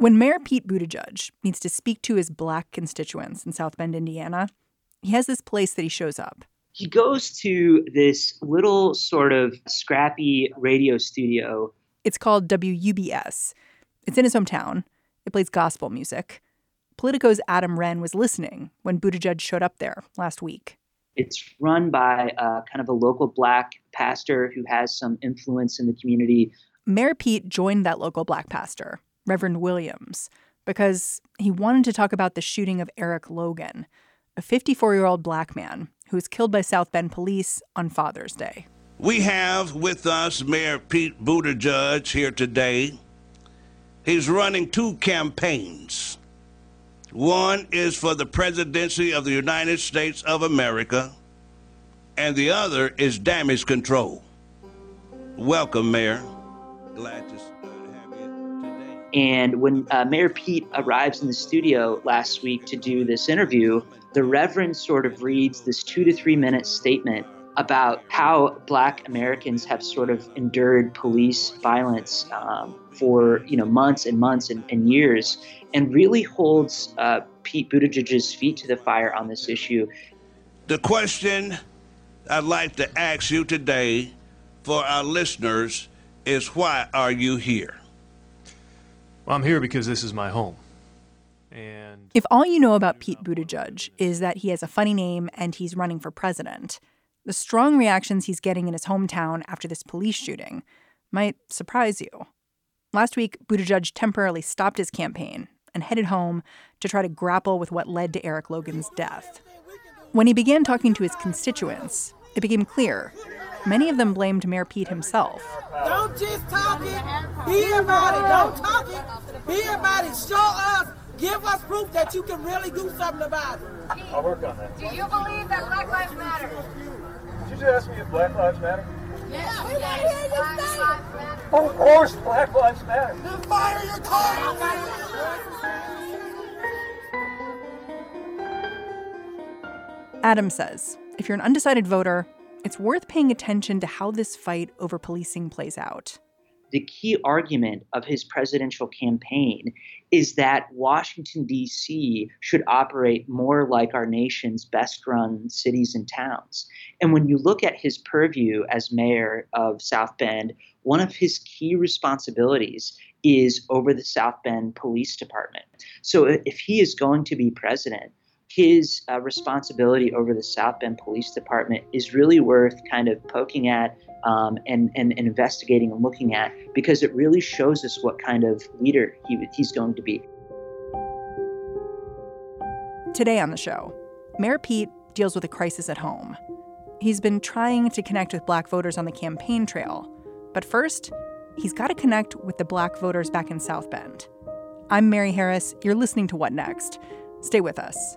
[0.00, 4.48] When Mayor Pete Buttigieg needs to speak to his black constituents in South Bend, Indiana,
[5.02, 6.46] he has this place that he shows up.
[6.72, 11.74] He goes to this little sort of scrappy radio studio.
[12.02, 13.52] It's called WUBS.
[14.06, 14.84] It's in his hometown.
[15.26, 16.40] It plays gospel music.
[16.96, 20.78] Politico's Adam Wren was listening when Buttigieg showed up there last week.
[21.20, 25.86] It's run by uh, kind of a local black pastor who has some influence in
[25.86, 26.50] the community.
[26.86, 30.30] Mayor Pete joined that local black pastor Reverend Williams,
[30.64, 33.86] because he wanted to talk about the shooting of Eric Logan,
[34.36, 38.34] a 54 year old black man who was killed by South Bend police on Father's
[38.34, 38.66] Day.
[38.98, 42.98] We have with us Mayor Pete Buttigieg here today.
[44.04, 46.18] He's running two campaigns.
[47.12, 51.10] One is for the presidency of the United States of America,
[52.16, 54.22] and the other is damage control.
[55.36, 56.22] Welcome, Mayor.
[56.94, 59.00] Glad to have you today.
[59.14, 63.82] and when uh, Mayor Pete arrives in the studio last week to do this interview,
[64.14, 69.64] the Reverend sort of reads this two to three minute statement about how Black Americans
[69.64, 74.92] have sort of endured police violence um, for you know months and months and, and
[74.92, 75.38] years,
[75.74, 79.86] and really holds uh, Pete Buttigieg's feet to the fire on this issue.
[80.66, 81.56] The question
[82.28, 84.12] I'd like to ask you today
[84.62, 85.88] for our listeners
[86.24, 87.76] is why are you here?
[89.24, 90.56] Well, I'm here because this is my home.
[91.50, 95.28] And if all you know about Pete Buttigieg is that he has a funny name
[95.34, 96.78] and he's running for president,
[97.24, 100.62] the strong reactions he's getting in his hometown after this police shooting
[101.10, 102.08] might surprise you.
[102.92, 106.42] Last week, Buttigieg temporarily stopped his campaign and headed home
[106.80, 109.40] to try to grapple with what led to Eric Logan's death.
[110.12, 113.12] When he began talking to his constituents, it became clear
[113.66, 115.42] Many of them blamed Mayor Pete himself.
[115.84, 118.28] Don't just talk it, be about it.
[118.28, 120.16] Don't talk it, be about it.
[120.16, 123.66] Show us, give us proof that you can really do something about it.
[124.12, 124.78] I'll work on that.
[124.78, 126.48] Do you believe that Black Lives Matter?
[126.48, 128.86] Did you just ask me if Black Lives Matter?
[129.30, 130.28] Yes, we yes.
[130.30, 131.56] Black Lives Matter.
[131.56, 133.14] Of course, Black Lives Matter.
[133.22, 135.09] Then fire your car.
[140.22, 142.26] Adam says if you're an undecided voter,
[142.62, 146.18] it's worth paying attention to how this fight over policing plays out.
[146.72, 149.72] The key argument of his presidential campaign
[150.10, 152.30] is that Washington, D.C.
[152.40, 156.66] should operate more like our nation's best run cities and towns.
[157.00, 161.40] And when you look at his purview as mayor of South Bend, one of his
[161.40, 165.64] key responsibilities is over the South Bend Police Department.
[166.02, 168.12] So if he is going to be president,
[168.50, 173.68] his uh, responsibility over the South Bend Police Department is really worth kind of poking
[173.68, 178.18] at um, and, and, and, investigating and looking at because it really shows us what
[178.18, 180.20] kind of leader he, he's going to be.
[183.14, 183.94] Today on the show,
[184.38, 186.36] Mayor Pete deals with a crisis at home.
[187.00, 190.10] He's been trying to connect with black voters on the campaign trail,
[190.52, 191.12] but first,
[191.56, 194.26] he's got to connect with the black voters back in South Bend.
[194.90, 195.74] I'm Mary Harris.
[195.82, 196.98] You're listening to What Next?
[197.40, 198.16] Stay with us.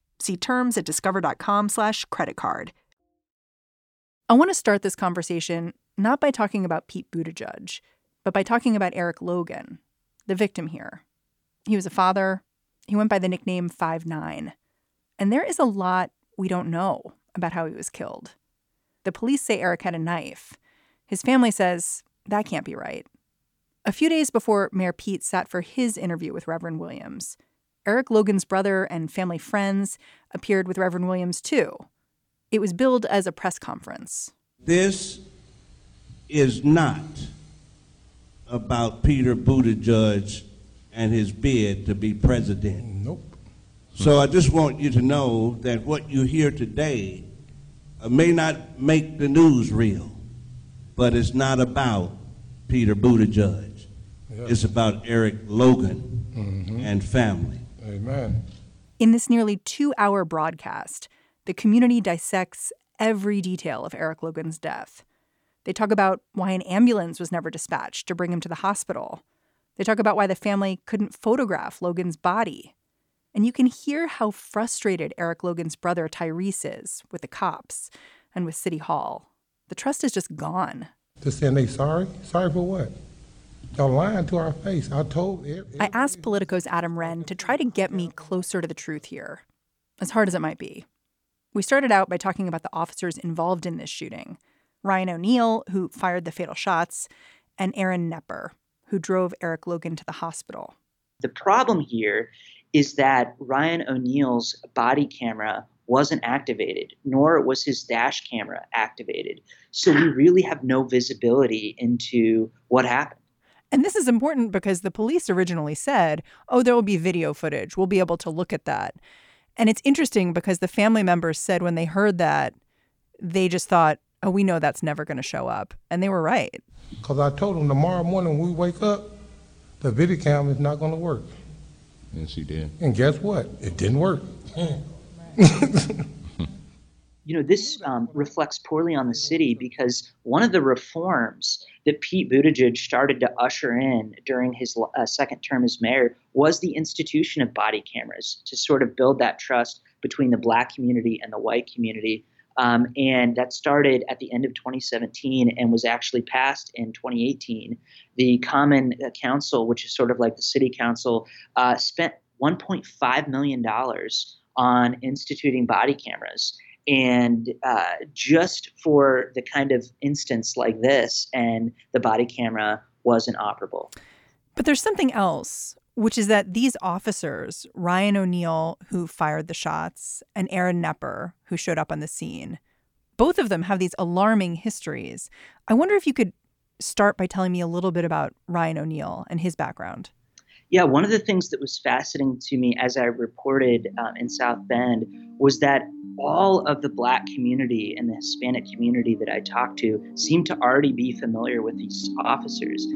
[0.21, 2.73] See terms at discover.com slash credit card.
[4.29, 7.81] I want to start this conversation not by talking about Pete Buttigieg,
[8.23, 9.79] but by talking about Eric Logan,
[10.27, 11.03] the victim here.
[11.65, 12.43] He was a father.
[12.87, 14.53] He went by the nickname Five Nine,
[15.17, 18.35] And there is a lot we don't know about how he was killed.
[19.03, 20.53] The police say Eric had a knife.
[21.07, 23.07] His family says that can't be right.
[23.85, 27.37] A few days before Mayor Pete sat for his interview with Reverend Williams,
[27.85, 29.97] Eric Logan's brother and family friends
[30.33, 31.75] appeared with Reverend Williams too.
[32.51, 34.31] It was billed as a press conference.
[34.59, 35.19] This
[36.29, 36.99] is not
[38.47, 40.43] about Peter Buttigieg
[40.93, 42.85] and his bid to be president.
[42.85, 43.35] Nope.
[43.95, 47.23] So I just want you to know that what you hear today
[48.01, 50.11] uh, may not make the news real,
[50.95, 52.11] but it's not about
[52.67, 53.85] Peter Buttigieg.
[54.29, 54.45] Yeah.
[54.47, 56.79] It's about Eric Logan mm-hmm.
[56.79, 57.60] and family.
[57.91, 58.43] Amen.
[58.99, 61.09] In this nearly two hour broadcast,
[61.45, 65.03] the community dissects every detail of Eric Logan's death.
[65.63, 69.23] They talk about why an ambulance was never dispatched to bring him to the hospital.
[69.77, 72.75] They talk about why the family couldn't photograph Logan's body.
[73.33, 77.89] And you can hear how frustrated Eric Logan's brother Tyrese is with the cops
[78.35, 79.31] and with City Hall.
[79.69, 80.89] The trust is just gone.
[81.23, 82.07] Saying they sorry?
[82.23, 82.89] Sorry for what?
[83.77, 84.91] Y'all lying to our face.
[84.91, 85.45] I told.
[85.47, 89.05] Every, I asked Politico's Adam Wren to try to get me closer to the truth
[89.05, 89.43] here,
[90.01, 90.85] as hard as it might be.
[91.53, 94.37] We started out by talking about the officers involved in this shooting
[94.83, 97.07] Ryan O'Neill, who fired the fatal shots,
[97.57, 98.49] and Aaron Knepper,
[98.87, 100.75] who drove Eric Logan to the hospital.
[101.21, 102.29] The problem here
[102.73, 109.41] is that Ryan O'Neill's body camera wasn't activated, nor was his dash camera activated.
[109.71, 113.20] So we really have no visibility into what happened.
[113.71, 117.77] And this is important because the police originally said, oh, there will be video footage.
[117.77, 118.95] We'll be able to look at that.
[119.57, 122.53] And it's interesting because the family members said when they heard that,
[123.21, 125.73] they just thought, oh, we know that's never going to show up.
[125.89, 126.61] And they were right.
[126.89, 129.03] Because I told them tomorrow morning when we wake up,
[129.79, 131.23] the video cam is not going to work.
[132.13, 132.69] And she did.
[132.81, 133.47] And guess what?
[133.61, 134.21] It didn't work.
[137.25, 142.01] you know, this um, reflects poorly on the city because one of the reforms that
[142.01, 146.75] Pete Buttigieg started to usher in during his uh, second term as mayor was the
[146.75, 151.33] institution of body cameras to sort of build that trust between the black community and
[151.33, 152.25] the white community.
[152.57, 157.77] Um, and that started at the end of 2017 and was actually passed in 2018.
[158.17, 163.65] The Common Council, which is sort of like the city council, uh, spent $1.5 million
[164.57, 166.57] on instituting body cameras.
[166.87, 173.37] And uh, just for the kind of instance like this, and the body camera wasn't
[173.37, 173.93] operable.
[174.55, 180.23] But there's something else, which is that these officers, Ryan O'Neill, who fired the shots,
[180.35, 182.59] and Aaron Knepper, who showed up on the scene,
[183.17, 185.29] both of them have these alarming histories.
[185.67, 186.33] I wonder if you could
[186.79, 190.09] start by telling me a little bit about Ryan O'Neill and his background.
[190.71, 194.29] Yeah, one of the things that was fascinating to me as I reported um, in
[194.29, 195.05] South Bend
[195.37, 195.81] was that
[196.17, 200.57] all of the Black community and the Hispanic community that I talked to seemed to
[200.59, 202.87] already be familiar with these officers.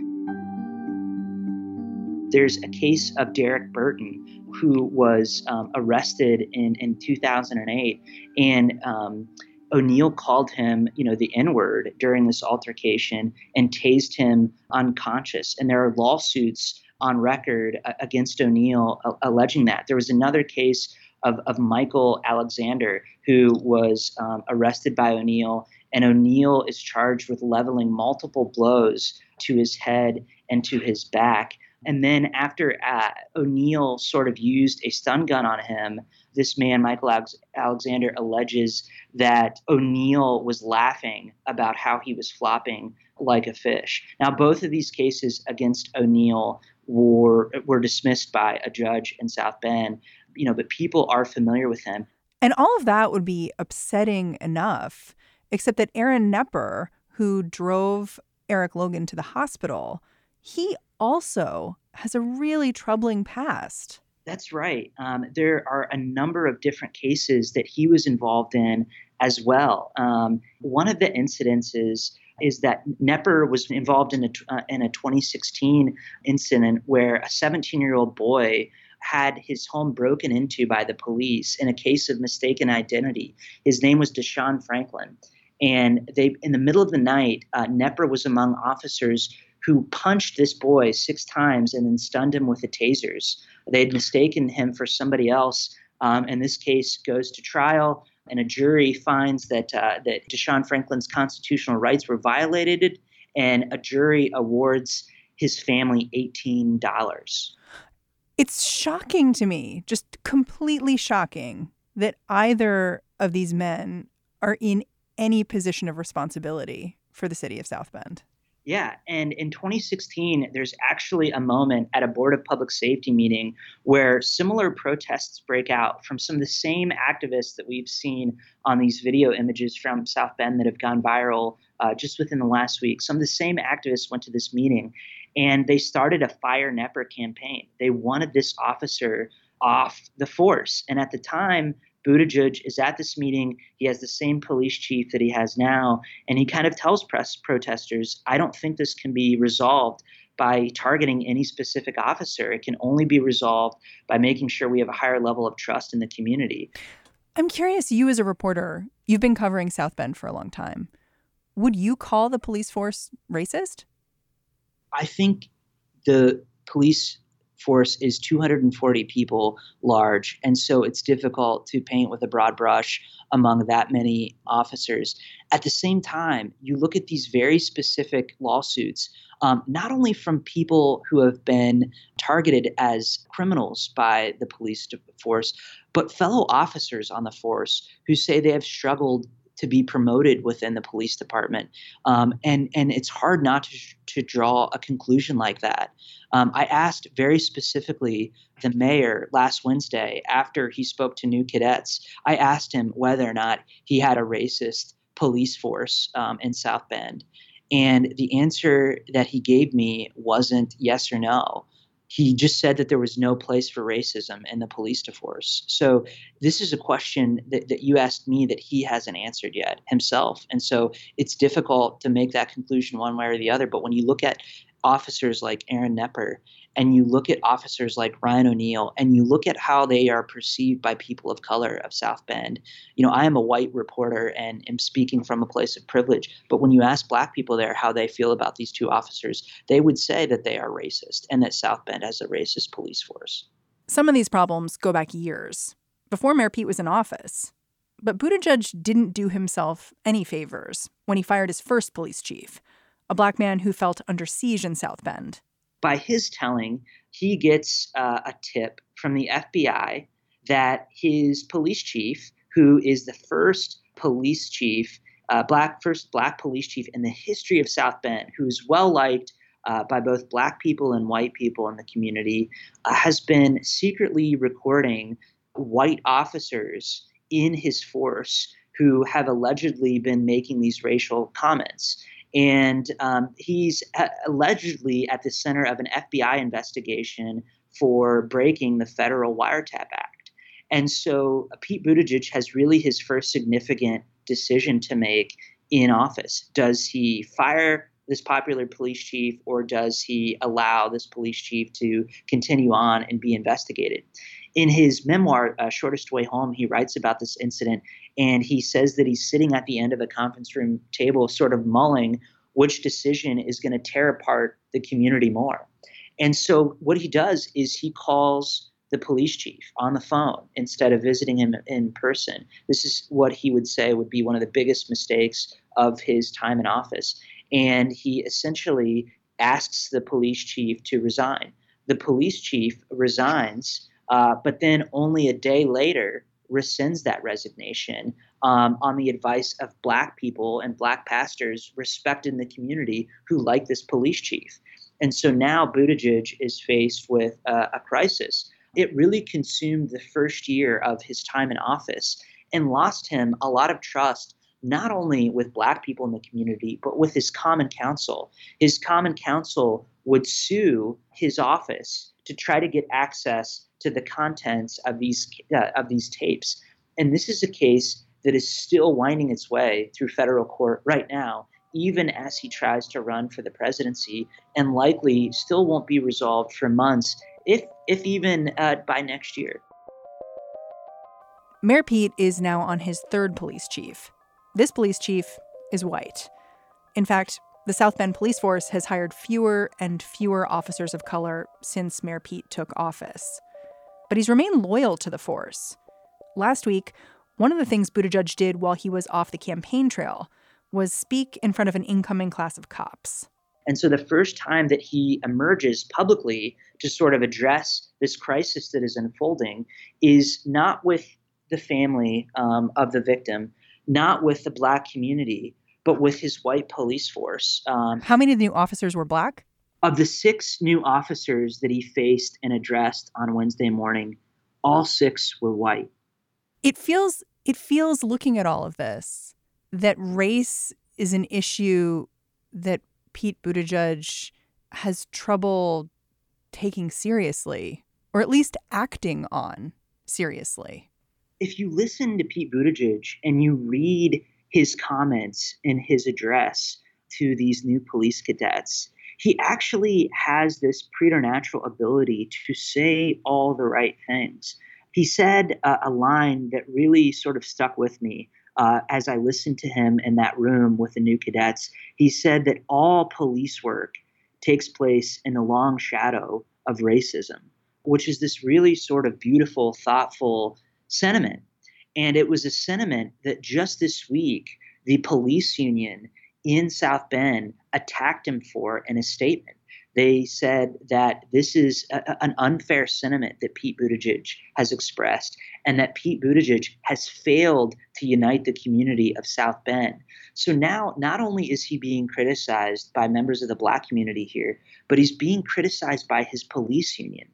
[2.31, 8.01] There's a case of Derek Burton, who was um, arrested in, in 2008,
[8.37, 9.27] and um,
[9.73, 15.55] O'Neill called him, you know, the N word during this altercation and tased him unconscious.
[15.59, 19.85] And there are lawsuits on record uh, against O'Neill uh, alleging that.
[19.87, 26.03] There was another case of, of Michael Alexander who was um, arrested by O'Neill, and
[26.03, 31.53] O'Neill is charged with leveling multiple blows to his head and to his back.
[31.85, 36.01] And then after uh, O'Neill sort of used a stun gun on him,
[36.33, 37.11] this man, Michael
[37.55, 44.03] Alexander, alleges that O'Neill was laughing about how he was flopping like a fish.
[44.19, 49.59] Now, both of these cases against O'Neill were were dismissed by a judge in South
[49.61, 50.01] Bend.
[50.35, 52.07] You know, but people are familiar with him.
[52.41, 55.15] And all of that would be upsetting enough,
[55.51, 60.03] except that Aaron Knepper, who drove Eric Logan to the hospital,
[60.41, 63.99] he also has a really troubling past.
[64.25, 64.91] That's right.
[64.97, 68.87] Um, there are a number of different cases that he was involved in
[69.21, 69.91] as well.
[69.97, 72.11] Um, one of the incidences
[72.41, 77.79] is that Knepper was involved in a, uh, in a 2016 incident where a 17
[77.81, 82.19] year old boy had his home broken into by the police in a case of
[82.19, 83.35] mistaken identity.
[83.63, 85.17] His name was Deshaun Franklin.
[85.61, 89.33] And they, in the middle of the night, uh, Knepper was among officers
[89.65, 93.37] who punched this boy six times and then stunned him with the tasers.
[93.71, 95.75] They had mistaken him for somebody else.
[96.01, 100.67] Um, and this case goes to trial and a jury finds that uh, that Deshaun
[100.67, 102.99] Franklin's constitutional rights were violated,
[103.35, 107.55] and a jury awards his family eighteen dollars.
[108.37, 114.07] It's shocking to me, just completely shocking, that either of these men
[114.41, 114.83] are in
[115.17, 118.23] any position of responsibility for the city of South Bend.
[118.65, 123.53] Yeah, and in 2016, there's actually a moment at a Board of Public Safety meeting
[123.83, 128.79] where similar protests break out from some of the same activists that we've seen on
[128.79, 132.81] these video images from South Bend that have gone viral uh, just within the last
[132.81, 133.03] week.
[133.03, 134.91] Some of the same activists went to this meeting
[135.37, 137.67] and they started a Fire Knepper campaign.
[137.79, 139.29] They wanted this officer
[139.61, 140.83] off the force.
[140.89, 143.57] And at the time, Buttigieg is at this meeting.
[143.77, 147.03] He has the same police chief that he has now, and he kind of tells
[147.03, 150.03] press protesters, "I don't think this can be resolved."
[150.37, 152.51] By targeting any specific officer.
[152.51, 155.93] It can only be resolved by making sure we have a higher level of trust
[155.93, 156.69] in the community.
[157.37, 160.89] I'm curious, you as a reporter, you've been covering South Bend for a long time.
[161.55, 163.85] Would you call the police force racist?
[164.91, 165.47] I think
[166.05, 167.17] the police
[167.59, 170.39] force is 240 people large.
[170.43, 175.15] And so it's difficult to paint with a broad brush among that many officers.
[175.51, 179.09] At the same time, you look at these very specific lawsuits,
[179.41, 184.87] um, not only from people who have been targeted as criminals by the police
[185.21, 185.53] force,
[185.93, 190.73] but fellow officers on the force who say they have struggled to be promoted within
[190.73, 191.69] the police department.
[192.05, 195.91] Um, and, and it's hard not to, to draw a conclusion like that.
[196.31, 202.05] Um, I asked very specifically the mayor last Wednesday after he spoke to new cadets.
[202.25, 206.87] I asked him whether or not he had a racist police force um, in South
[206.89, 207.23] Bend.
[207.71, 211.65] And the answer that he gave me wasn't yes or no
[212.15, 215.65] he just said that there was no place for racism in the police force.
[215.67, 216.05] So
[216.39, 220.45] this is a question that, that you asked me that he hasn't answered yet himself.
[220.49, 223.67] And so it's difficult to make that conclusion one way or the other.
[223.67, 224.37] But when you look at
[224.85, 226.35] officers like Aaron Knepper
[226.75, 230.23] and you look at officers like Ryan O'Neill and you look at how they are
[230.23, 232.59] perceived by people of color of South Bend,
[232.95, 236.29] you know, I am a white reporter and am speaking from a place of privilege.
[236.49, 239.81] But when you ask black people there how they feel about these two officers, they
[239.81, 243.47] would say that they are racist and that South Bend has a racist police force.
[243.87, 245.75] Some of these problems go back years,
[246.09, 247.53] before Mayor Pete was in office.
[248.01, 252.59] But Buttigieg didn't do himself any favors when he fired his first police chief,
[253.09, 255.41] a black man who felt under siege in South Bend
[255.85, 260.07] by his telling, he gets uh, a tip from the FBI
[260.47, 266.67] that his police chief, who is the first police chief, uh, black first black police
[266.67, 269.33] chief in the history of South Bend, who's well liked
[269.65, 272.49] uh, by both black people and white people in the community,
[272.85, 275.15] uh, has been secretly recording
[275.53, 282.03] white officers in his force who have allegedly been making these racial comments.
[282.35, 283.81] And um, he's
[284.27, 287.41] allegedly at the center of an FBI investigation
[287.79, 290.31] for breaking the federal wiretap act.
[290.71, 295.35] And so uh, Pete Buttigieg has really his first significant decision to make
[295.71, 296.49] in office.
[296.53, 302.05] Does he fire this popular police chief or does he allow this police chief to
[302.27, 304.03] continue on and be investigated?
[304.55, 307.83] In his memoir, uh, Shortest Way Home, he writes about this incident
[308.17, 311.53] and he says that he's sitting at the end of a conference room table, sort
[311.53, 312.21] of mulling
[312.53, 315.67] which decision is going to tear apart the community more.
[316.19, 320.93] And so what he does is he calls the police chief on the phone instead
[320.93, 322.45] of visiting him in person.
[322.69, 326.31] This is what he would say would be one of the biggest mistakes of his
[326.31, 327.19] time in office.
[327.51, 331.51] And he essentially asks the police chief to resign.
[331.87, 338.77] The police chief resigns, uh, but then only a day later rescinds that resignation um,
[338.81, 343.65] on the advice of black people and black pastors respected in the community who like
[343.65, 344.59] this police chief.
[345.01, 348.49] And so now Buttigieg is faced with uh, a crisis.
[348.75, 352.21] It really consumed the first year of his time in office
[352.53, 356.79] and lost him a lot of trust, not only with black people in the community,
[356.83, 358.31] but with his common council.
[358.59, 364.79] His common council would sue his office to try to get access to the contents
[364.85, 366.61] of these uh, of these tapes.
[366.97, 371.05] And this is a case that is still winding its way through federal court right
[371.11, 375.99] now, even as he tries to run for the presidency, and likely still won't be
[375.99, 377.15] resolved for months,
[377.45, 379.61] if if even uh, by next year.
[381.61, 384.11] Mayor Pete is now on his third police chief.
[384.55, 385.25] This police chief
[385.71, 386.29] is white.
[386.95, 391.47] In fact, the South Bend Police Force has hired fewer and fewer officers of color
[391.63, 393.39] since Mayor Pete took office.
[394.07, 395.75] But he's remained loyal to the force.
[396.35, 396.93] Last week,
[397.37, 400.29] one of the things Buttigieg did while he was off the campaign trail
[400.71, 403.27] was speak in front of an incoming class of cops.
[403.67, 408.69] And so the first time that he emerges publicly to sort of address this crisis
[408.71, 409.65] that is unfolding
[410.03, 411.07] is not with
[411.49, 413.51] the family um, of the victim,
[413.87, 417.61] not with the black community, but with his white police force.
[417.67, 419.45] Um, How many of the new officers were black?
[419.83, 424.17] Of the six new officers that he faced and addressed on Wednesday morning,
[424.63, 425.89] all six were white.
[426.63, 429.35] It feels it feels looking at all of this
[429.71, 432.07] that race is an issue
[432.51, 432.81] that
[433.13, 434.31] Pete Buttigieg
[434.71, 435.89] has trouble
[436.51, 439.73] taking seriously, or at least acting on
[440.05, 440.89] seriously.
[441.39, 444.23] If you listen to Pete Buttigieg and you read
[444.55, 446.77] his comments in his address
[447.09, 453.65] to these new police cadets, he actually has this preternatural ability to say all the
[453.65, 454.55] right things.
[454.93, 459.17] he said uh, a line that really sort of stuck with me uh, as I
[459.17, 461.69] listened to him in that room with the new cadets.
[461.97, 463.95] He said that all police work
[464.39, 467.41] takes place in the long shadow of racism,
[467.83, 470.57] which is this really sort of beautiful, thoughtful
[470.87, 471.41] sentiment.
[471.95, 474.49] And it was a sentiment that just this week,
[474.85, 476.09] the police union
[476.43, 479.57] in South Bend attacked him for in a statement.
[479.95, 485.79] They said that this is a, an unfair sentiment that Pete Buttigieg has expressed, and
[485.79, 489.95] that Pete Buttigieg has failed to unite the community of South Bend.
[490.33, 494.59] So now, not only is he being criticized by members of the black community here,
[494.89, 497.29] but he's being criticized by his police union.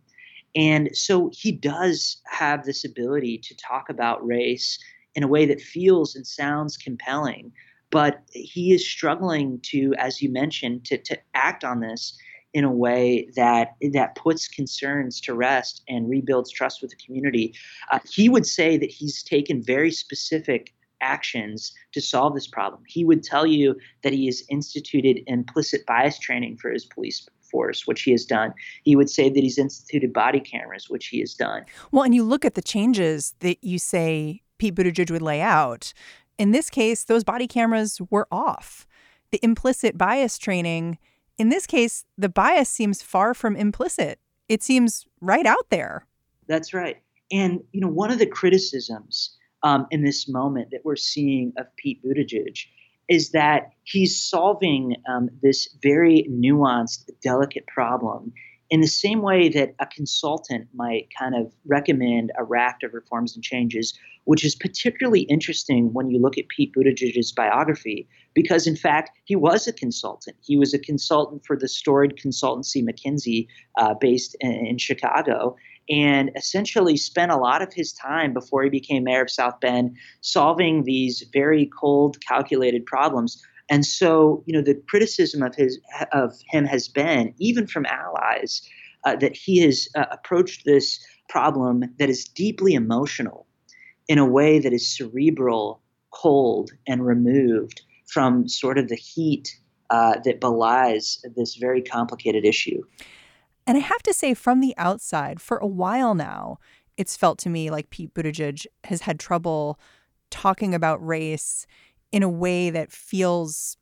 [0.56, 4.78] And so he does have this ability to talk about race
[5.16, 7.52] in a way that feels and sounds compelling,
[7.90, 12.18] but he is struggling to, as you mentioned, to, to act on this
[12.54, 17.54] in a way that that puts concerns to rest and rebuilds trust with the community.
[17.92, 22.84] Uh, he would say that he's taken very specific actions to solve this problem.
[22.88, 27.86] He would tell you that he has instituted implicit bias training for his police force,
[27.86, 28.54] which he has done.
[28.84, 31.66] He would say that he's instituted body cameras, which he has done.
[31.92, 35.94] Well, and you look at the changes that you say Pete Buttigieg would lay out.
[36.38, 38.88] In this case, those body cameras were off.
[39.32, 40.98] The implicit bias training
[41.42, 44.20] in this case, the bias seems far from implicit.
[44.48, 46.06] It seems right out there.
[46.48, 46.98] That's right.
[47.32, 51.66] And, you know, one of the criticisms um, in this moment that we're seeing of
[51.78, 52.64] Pete Buttigieg
[53.12, 58.32] is that he's solving um, this very nuanced, delicate problem
[58.70, 63.36] in the same way that a consultant might kind of recommend a raft of reforms
[63.36, 68.78] and changes, which is particularly interesting when you look at Pete Buttigieg's biography, because in
[68.78, 70.38] fact, he was a consultant.
[70.42, 75.58] He was a consultant for the storied consultancy McKinsey uh, based in, in Chicago
[75.90, 79.96] and essentially spent a lot of his time before he became mayor of South Bend
[80.22, 85.80] solving these very cold, calculated problems and so, you know, the criticism of his
[86.12, 88.62] of him has been, even from allies,
[89.06, 93.48] uh, that he has uh, approached this problem that is deeply emotional
[94.10, 99.58] in a way that is cerebral, cold, and removed from sort of the heat
[99.90, 102.84] uh, that belies this very complicated issue.
[103.68, 106.58] And I have to say, from the outside, for a while now,
[106.98, 109.80] it's felt to me like Pete Buttigieg has had trouble
[110.30, 111.66] talking about race
[112.12, 113.78] in a way that feels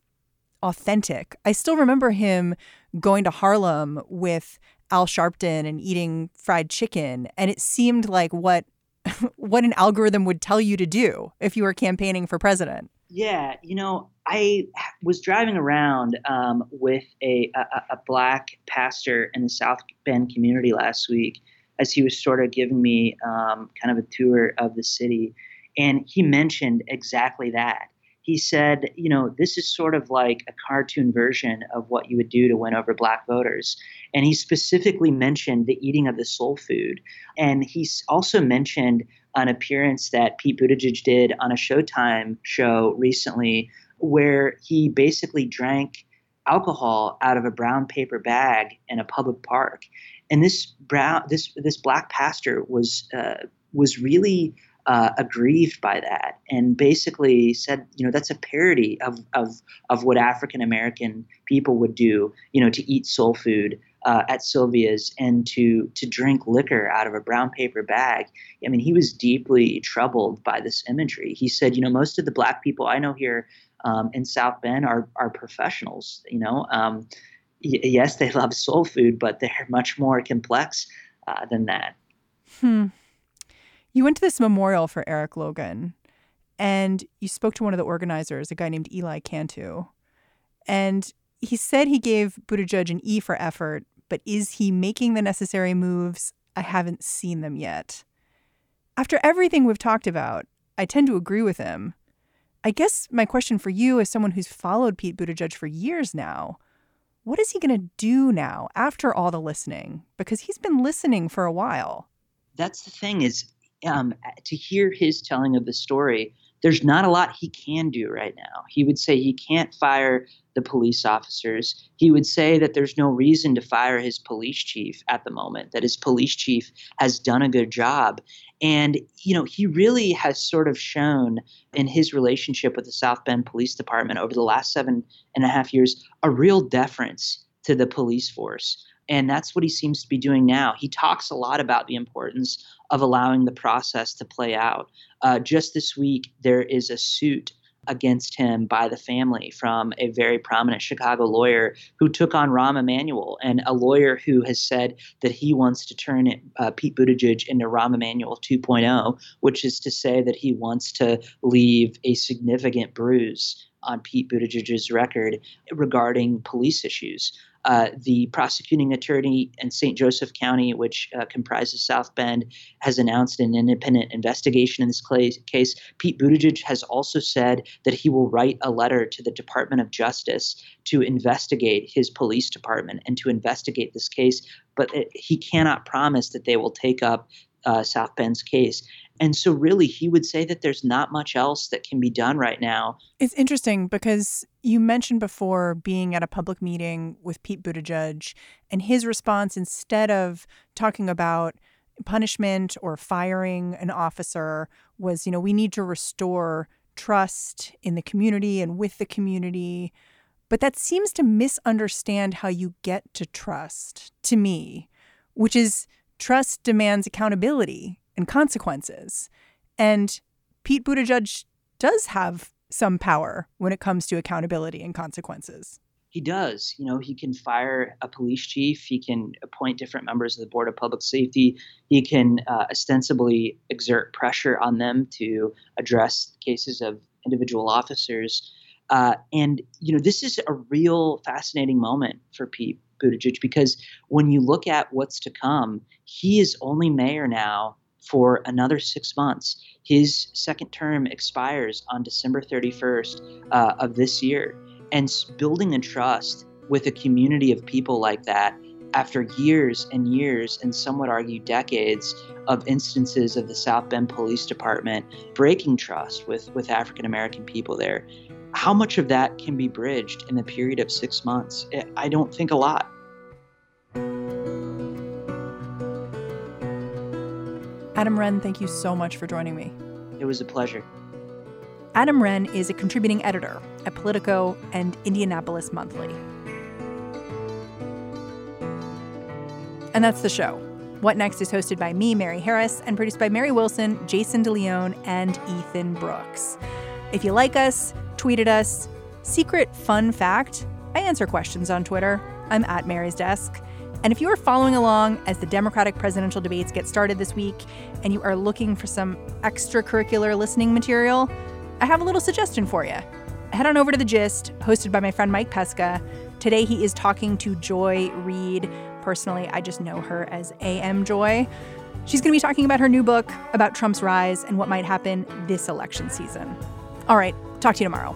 [0.61, 1.35] authentic.
[1.45, 2.55] I still remember him
[2.99, 4.59] going to Harlem with
[4.91, 8.65] Al Sharpton and eating fried chicken, and it seemed like what
[9.35, 12.91] what an algorithm would tell you to do if you were campaigning for president.
[13.07, 14.67] Yeah, you know, I
[15.01, 20.71] was driving around um, with a, a, a black pastor in the South Bend community
[20.71, 21.41] last week
[21.79, 25.33] as he was sort of giving me um, kind of a tour of the city,
[25.77, 27.87] and he mentioned exactly that
[28.29, 32.17] he said, you know, this is sort of like a cartoon version of what you
[32.17, 33.75] would do to win over black voters.
[34.13, 37.01] And he specifically mentioned the eating of the soul food.
[37.39, 39.03] And he also mentioned
[39.35, 46.05] an appearance that Pete Buttigieg did on a Showtime show recently where he basically drank
[46.47, 49.83] alcohol out of a brown paper bag in a public park.
[50.31, 56.39] And this brown this this black pastor was uh, was really uh, aggrieved by that
[56.49, 59.49] and basically said, you know, that's a parody of of
[59.89, 64.41] of what African American people would do, you know, to eat soul food uh, at
[64.41, 68.27] Sylvia's and to to drink liquor out of a brown paper bag.
[68.65, 71.33] I mean, he was deeply troubled by this imagery.
[71.33, 73.47] He said, you know, most of the black people I know here
[73.85, 76.23] um, in South Bend are are professionals.
[76.27, 77.07] You know, um,
[77.63, 80.87] y- yes, they love soul food, but they're much more complex
[81.27, 81.95] uh, than that.
[82.59, 82.87] Hmm.
[83.93, 85.93] You went to this memorial for Eric Logan
[86.59, 89.85] and you spoke to one of the organizers, a guy named Eli Cantu.
[90.67, 91.11] And
[91.41, 95.73] he said he gave Buttigieg an E for effort, but is he making the necessary
[95.73, 96.33] moves?
[96.55, 98.03] I haven't seen them yet.
[98.97, 100.45] After everything we've talked about,
[100.77, 101.93] I tend to agree with him.
[102.63, 106.57] I guess my question for you, as someone who's followed Pete Buttigieg for years now,
[107.23, 110.03] what is he going to do now after all the listening?
[110.17, 112.09] Because he's been listening for a while.
[112.55, 113.45] That's the thing is
[113.85, 118.09] um, to hear his telling of the story, there's not a lot he can do
[118.09, 118.63] right now.
[118.69, 121.89] He would say he can't fire the police officers.
[121.95, 125.71] He would say that there's no reason to fire his police chief at the moment,
[125.71, 128.21] that his police chief has done a good job.
[128.61, 131.39] And, you know, he really has sort of shown
[131.73, 135.03] in his relationship with the South Bend Police Department over the last seven
[135.35, 139.69] and a half years a real deference to the police force And that's what he
[139.69, 140.75] seems to be doing now.
[140.77, 144.89] He talks a lot about the importance of allowing the process to play out.
[145.21, 147.51] Uh, just this week, there is a suit
[147.87, 152.77] against him by the family from a very prominent Chicago lawyer who took on Rahm
[152.77, 156.95] Emanuel, and a lawyer who has said that he wants to turn it, uh, Pete
[156.95, 162.13] Buttigieg into Rahm Emanuel 2.0, which is to say that he wants to leave a
[162.13, 165.39] significant bruise on Pete Buttigieg's record
[165.71, 167.31] regarding police issues.
[167.65, 169.97] Uh, the prosecuting attorney in St.
[169.97, 172.45] Joseph County, which uh, comprises South Bend,
[172.79, 175.01] has announced an independent investigation in this
[175.45, 175.75] case.
[175.97, 179.91] Pete Buttigieg has also said that he will write a letter to the Department of
[179.91, 184.41] Justice to investigate his police department and to investigate this case,
[184.77, 187.27] but it, he cannot promise that they will take up
[187.65, 188.83] uh, South Bend's case.
[189.19, 192.37] And so, really, he would say that there's not much else that can be done
[192.37, 192.97] right now.
[193.19, 198.33] It's interesting because you mentioned before being at a public meeting with Pete Buttigieg,
[198.71, 201.55] and his response, instead of talking about
[202.05, 208.01] punishment or firing an officer, was, you know, we need to restore trust in the
[208.01, 209.91] community and with the community.
[210.47, 214.89] But that seems to misunderstand how you get to trust to me,
[215.33, 219.29] which is trust demands accountability and consequences.
[219.77, 220.19] And
[220.65, 221.45] Pete Buttigieg
[221.79, 225.79] does have some power when it comes to accountability and consequences.
[226.09, 226.75] He does.
[226.77, 228.81] You know, he can fire a police chief.
[228.81, 231.57] He can appoint different members of the Board of Public Safety.
[231.87, 238.51] He can uh, ostensibly exert pressure on them to address cases of individual officers.
[238.89, 244.29] Uh, and, you know, this is a real fascinating moment for Pete Buttigieg because when
[244.29, 249.63] you look at what's to come, he is only mayor now for another six months.
[249.83, 254.55] His second term expires on December 31st uh, of this year.
[254.91, 258.55] And building a trust with a community of people like that
[258.93, 262.15] after years and years, and some would argue decades,
[262.47, 267.77] of instances of the South Bend Police Department breaking trust with, with African American people
[267.77, 268.07] there.
[268.53, 271.67] How much of that can be bridged in the period of six months?
[271.95, 272.89] I don't think a lot.
[277.99, 279.73] Adam Wren, thank you so much for joining me.
[280.21, 280.85] It was a pleasure.
[281.95, 286.07] Adam Wren is a contributing editor at Politico and Indianapolis Monthly.
[289.93, 290.55] And that's the show.
[291.01, 294.97] What Next is hosted by me, Mary Harris, and produced by Mary Wilson, Jason DeLeon,
[295.05, 296.57] and Ethan Brooks.
[297.11, 298.87] If you like us, tweet at us.
[299.23, 302.21] Secret fun fact I answer questions on Twitter.
[302.49, 303.61] I'm at Mary's Desk.
[304.03, 307.55] And if you are following along as the Democratic presidential debates get started this week
[308.03, 311.29] and you are looking for some extracurricular listening material,
[311.81, 312.95] I have a little suggestion for you.
[313.51, 316.01] Head on over to The Gist, hosted by my friend Mike Pesca.
[316.39, 318.69] Today he is talking to Joy Reid.
[319.01, 321.45] Personally, I just know her as AM Joy.
[322.05, 324.85] She's going to be talking about her new book about Trump's rise and what might
[324.85, 326.55] happen this election season.
[327.09, 328.15] All right, talk to you tomorrow.